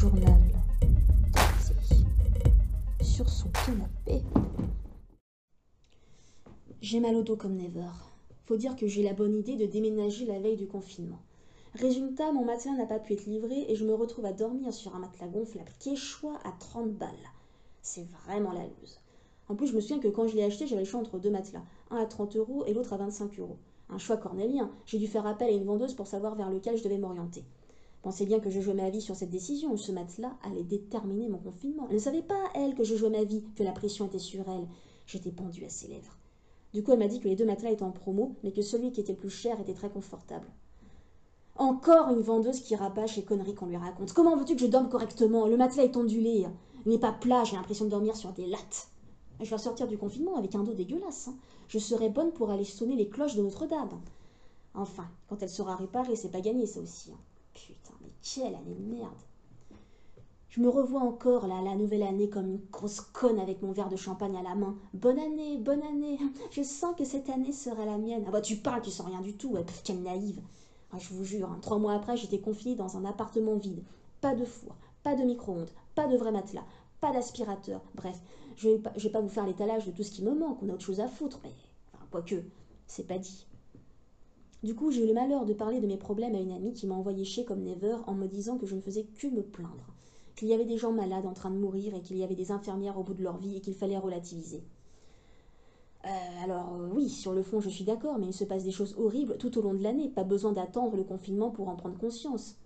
[0.00, 0.40] journal.
[3.02, 4.22] Sur son canapé.
[6.80, 7.90] J'ai mal au dos comme never.
[8.46, 11.20] Faut dire que j'ai la bonne idée de déménager la veille du confinement.
[11.74, 14.96] Résultat, mon matelas n'a pas pu être livré et je me retrouve à dormir sur
[14.96, 17.10] un matelas gonflable choix à 30 balles.
[17.82, 19.00] C'est vraiment la loose.
[19.50, 21.30] En plus, je me souviens que quand je l'ai acheté, j'avais le choix entre deux
[21.30, 23.58] matelas, un à 30 euros et l'autre à 25 euros.
[23.90, 24.70] Un choix cornélien.
[24.86, 27.44] J'ai dû faire appel à une vendeuse pour savoir vers lequel je devais m'orienter.
[28.02, 29.76] Pensez bien que je jouais ma vie sur cette décision.
[29.76, 31.86] Ce matelas allait déterminer mon confinement.
[31.88, 34.48] Elle ne savait pas, elle, que je jouais ma vie, que la pression était sur
[34.48, 34.66] elle.
[35.06, 36.16] J'étais pendue à ses lèvres.
[36.72, 38.92] Du coup, elle m'a dit que les deux matelas étaient en promo, mais que celui
[38.92, 40.46] qui était le plus cher était très confortable.
[41.56, 44.12] Encore une vendeuse qui rabâche les conneries qu'on lui raconte.
[44.12, 45.46] Comment veux-tu que je dorme correctement?
[45.46, 46.46] Le matelas est ondulé.
[46.86, 48.88] Il n'est pas plat, j'ai l'impression de dormir sur des lattes.
[49.40, 51.28] Je vais sortir du confinement avec un dos dégueulasse.
[51.28, 51.34] Hein.
[51.68, 54.00] Je serai bonne pour aller sonner les cloches de Notre-Dame.
[54.74, 57.10] Enfin, quand elle sera réparée, c'est pas gagné ça aussi.
[57.12, 57.18] Hein.
[58.22, 59.12] Quelle année de merde.
[60.50, 63.96] Je me revois encore la nouvelle année comme une grosse conne avec mon verre de
[63.96, 64.76] champagne à la main.
[64.94, 66.18] Bonne année, bonne année.
[66.50, 68.24] Je sens que cette année sera la mienne.
[68.26, 69.56] Ah bah tu parles, tu sens rien du tout.
[69.84, 70.40] quelle naïve.
[70.92, 73.84] Ah, je vous jure, hein, trois mois après, j'étais confinée dans un appartement vide.
[74.20, 76.64] Pas de four, pas de micro-ondes, pas de vrai matelas,
[77.00, 77.80] pas d'aspirateur.
[77.94, 78.18] Bref,
[78.56, 80.68] je vais, pas, vais pas vous faire l'étalage de tout ce qui me manque, on
[80.68, 81.52] a autre chose à foutre, mais
[81.94, 82.42] enfin, quoique,
[82.88, 83.46] c'est pas dit.
[84.62, 86.86] Du coup, j'ai eu le malheur de parler de mes problèmes à une amie qui
[86.86, 89.94] m'a envoyé chier comme never en me disant que je ne faisais que me plaindre,
[90.34, 92.50] qu'il y avait des gens malades en train de mourir et qu'il y avait des
[92.50, 94.62] infirmières au bout de leur vie et qu'il fallait relativiser.
[96.06, 96.08] Euh,
[96.42, 98.94] alors euh, oui, sur le fond, je suis d'accord, mais il se passe des choses
[98.96, 102.56] horribles tout au long de l'année, pas besoin d'attendre le confinement pour en prendre conscience.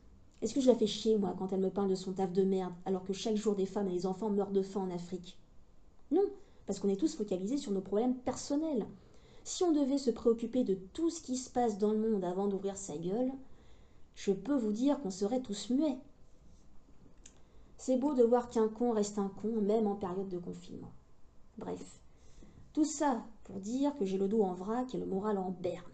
[0.41, 2.45] Est-ce que je la fais chier, moi, quand elle me parle de son taf de
[2.45, 5.37] merde, alors que chaque jour des femmes et des enfants meurent de faim en Afrique?
[6.11, 6.27] Non,
[6.67, 8.87] parce qu'on est tous focalisés sur nos problèmes personnels.
[9.45, 12.49] Si on devait se préoccuper de tout ce qui se passe dans le monde avant
[12.49, 13.31] d'ouvrir sa gueule,
[14.15, 15.99] je peux vous dire qu'on serait tous muets.
[17.77, 20.93] C'est beau de voir qu'un con reste un con, même en période de confinement.
[21.59, 22.01] Bref,
[22.73, 25.85] tout ça pour dire que j'ai le dos en vrac et le moral en berne.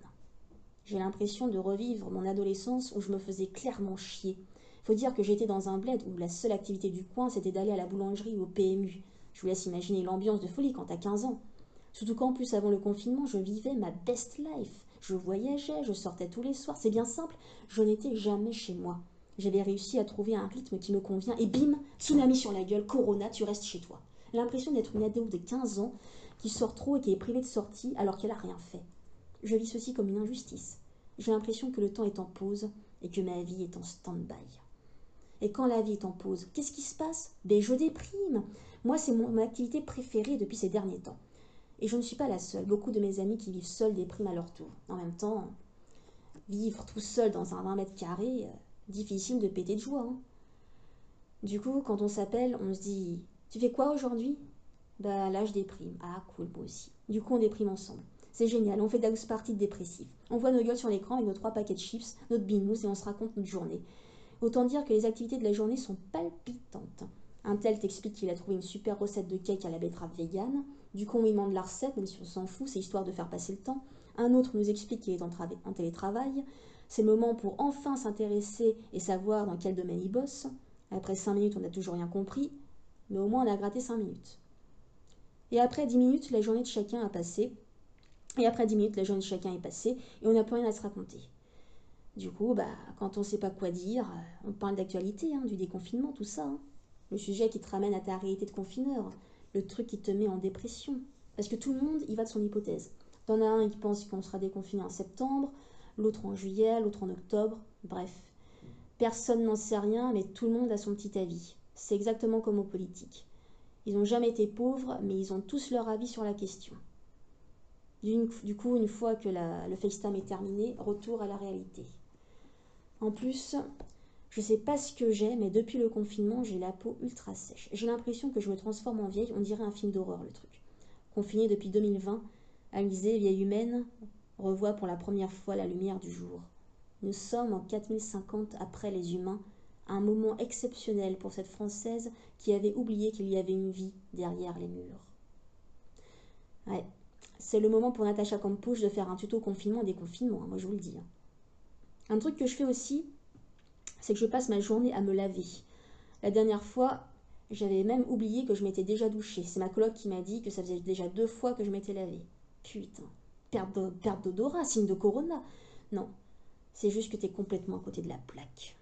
[0.84, 4.38] J'ai l'impression de revivre mon adolescence où je me faisais clairement chier.
[4.84, 7.72] Faut dire que j'étais dans un bled où la seule activité du coin c'était d'aller
[7.72, 9.02] à la boulangerie ou au PMU.
[9.32, 11.40] Je vous laisse imaginer l'ambiance de folie quand t'as 15 ans.
[11.92, 14.84] Surtout qu'en plus avant le confinement je vivais ma best life.
[15.00, 17.36] Je voyageais, je sortais tous les soirs, c'est bien simple,
[17.68, 18.98] je n'étais jamais chez moi.
[19.38, 22.86] J'avais réussi à trouver un rythme qui me convient et bim, tsunami sur la gueule,
[22.86, 24.00] corona, tu restes chez toi.
[24.32, 25.94] L'impression d'être une ado de 15 ans
[26.38, 28.82] qui sort trop et qui est privée de sortie alors qu'elle n'a rien fait.
[29.42, 30.78] Je vis ceci comme une injustice.
[31.18, 32.70] J'ai l'impression que le temps est en pause
[33.02, 34.34] et que ma vie est en stand-by.
[35.40, 37.32] Et quand la vie est en pause, qu'est-ce qui se passe?
[37.44, 38.42] Ben je déprime.
[38.84, 41.18] Moi, c'est mon, activité préférée depuis ces derniers temps.
[41.80, 42.64] Et je ne suis pas la seule.
[42.64, 44.68] Beaucoup de mes amis qui vivent seuls dépriment à leur tour.
[44.88, 45.54] En même temps,
[46.48, 48.56] vivre tout seul dans un 20 mètres carrés, euh,
[48.88, 50.06] difficile de péter de joie.
[50.08, 50.16] Hein.
[51.42, 54.38] Du coup, quand on s'appelle, on se dit Tu fais quoi aujourd'hui?
[54.98, 55.96] Bah là, je déprime.
[56.02, 56.92] Ah, cool, moi aussi.
[57.08, 58.02] Du coup, on déprime ensemble.
[58.32, 60.06] C'est génial, on fait la partie de dépressif.
[60.30, 62.86] On voit nos gueules sur l'écran avec nos trois paquets de chips, notre binous et
[62.86, 63.82] on se raconte notre journée.
[64.40, 67.04] Autant dire que les activités de la journée sont palpitantes.
[67.44, 70.64] Un tel t'explique qu'il a trouvé une super recette de cake à la betterave vegan.
[70.94, 73.58] Du demande la recette, même si on s'en fout, c'est histoire de faire passer le
[73.58, 73.84] temps.
[74.16, 76.44] Un autre nous explique qu'il est en, télétravail.
[76.88, 80.48] C'est le moment pour enfin s'intéresser et savoir dans quel domaine il bosse.
[80.90, 82.52] Après cinq minutes, on n'a toujours rien compris,
[83.08, 84.40] mais au moins on a gratté cinq minutes.
[85.52, 87.52] Et après dix minutes, la journée de chacun a passé,
[88.38, 90.68] et après 10 minutes, la journée de chacun est passée et on n'a plus rien
[90.68, 91.20] à se raconter.
[92.16, 92.66] Du coup, bah,
[92.98, 96.24] quand on ne sait pas quoi dire, euh, on parle d'actualité, hein, du déconfinement, tout
[96.24, 96.44] ça.
[96.44, 96.58] Hein.
[97.10, 99.12] Le sujet qui te ramène à ta réalité de confineur,
[99.54, 101.00] le truc qui te met en dépression.
[101.36, 102.90] Parce que tout le monde y va de son hypothèse.
[103.26, 105.52] T'en as un qui pense qu'on sera déconfiné en septembre,
[105.96, 108.12] l'autre en juillet, l'autre en octobre, bref.
[108.98, 111.54] Personne n'en sait rien, mais tout le monde a son petit avis.
[111.74, 113.26] C'est exactement comme aux politiques.
[113.86, 116.74] Ils n'ont jamais été pauvres, mais ils ont tous leur avis sur la question.
[118.02, 121.86] Du coup, une fois que le FaceTime est terminé, retour à la réalité.
[123.00, 123.56] En plus,
[124.30, 127.68] je sais pas ce que j'ai, mais depuis le confinement, j'ai la peau ultra sèche.
[127.72, 130.62] J'ai l'impression que je me transforme en vieille, on dirait un film d'horreur le truc.
[131.14, 132.22] Confiné depuis 2020,
[132.72, 133.84] Alizée, vieille humaine,
[134.38, 136.40] revoit pour la première fois la lumière du jour.
[137.02, 139.40] Nous sommes en 4050 après les humains,
[139.88, 144.56] un moment exceptionnel pour cette Française qui avait oublié qu'il y avait une vie derrière
[144.58, 145.04] les murs.
[146.68, 146.84] Ouais,
[147.40, 150.68] c'est le moment pour Natacha Campouche de faire un tuto confinement déconfinement, hein, moi je
[150.68, 150.96] vous le dis.
[150.96, 151.06] Hein.
[152.08, 153.06] Un truc que je fais aussi,
[154.00, 155.46] c'est que je passe ma journée à me laver.
[156.22, 157.04] La dernière fois,
[157.50, 159.42] j'avais même oublié que je m'étais déjà douchée.
[159.42, 161.92] C'est ma coloc qui m'a dit que ça faisait déjà deux fois que je m'étais
[161.92, 162.22] lavée.
[162.62, 163.02] Putain,
[163.50, 165.42] perte d'odorat, signe de corona.
[165.92, 166.08] Non,
[166.72, 168.76] c'est juste que t'es complètement à côté de la plaque.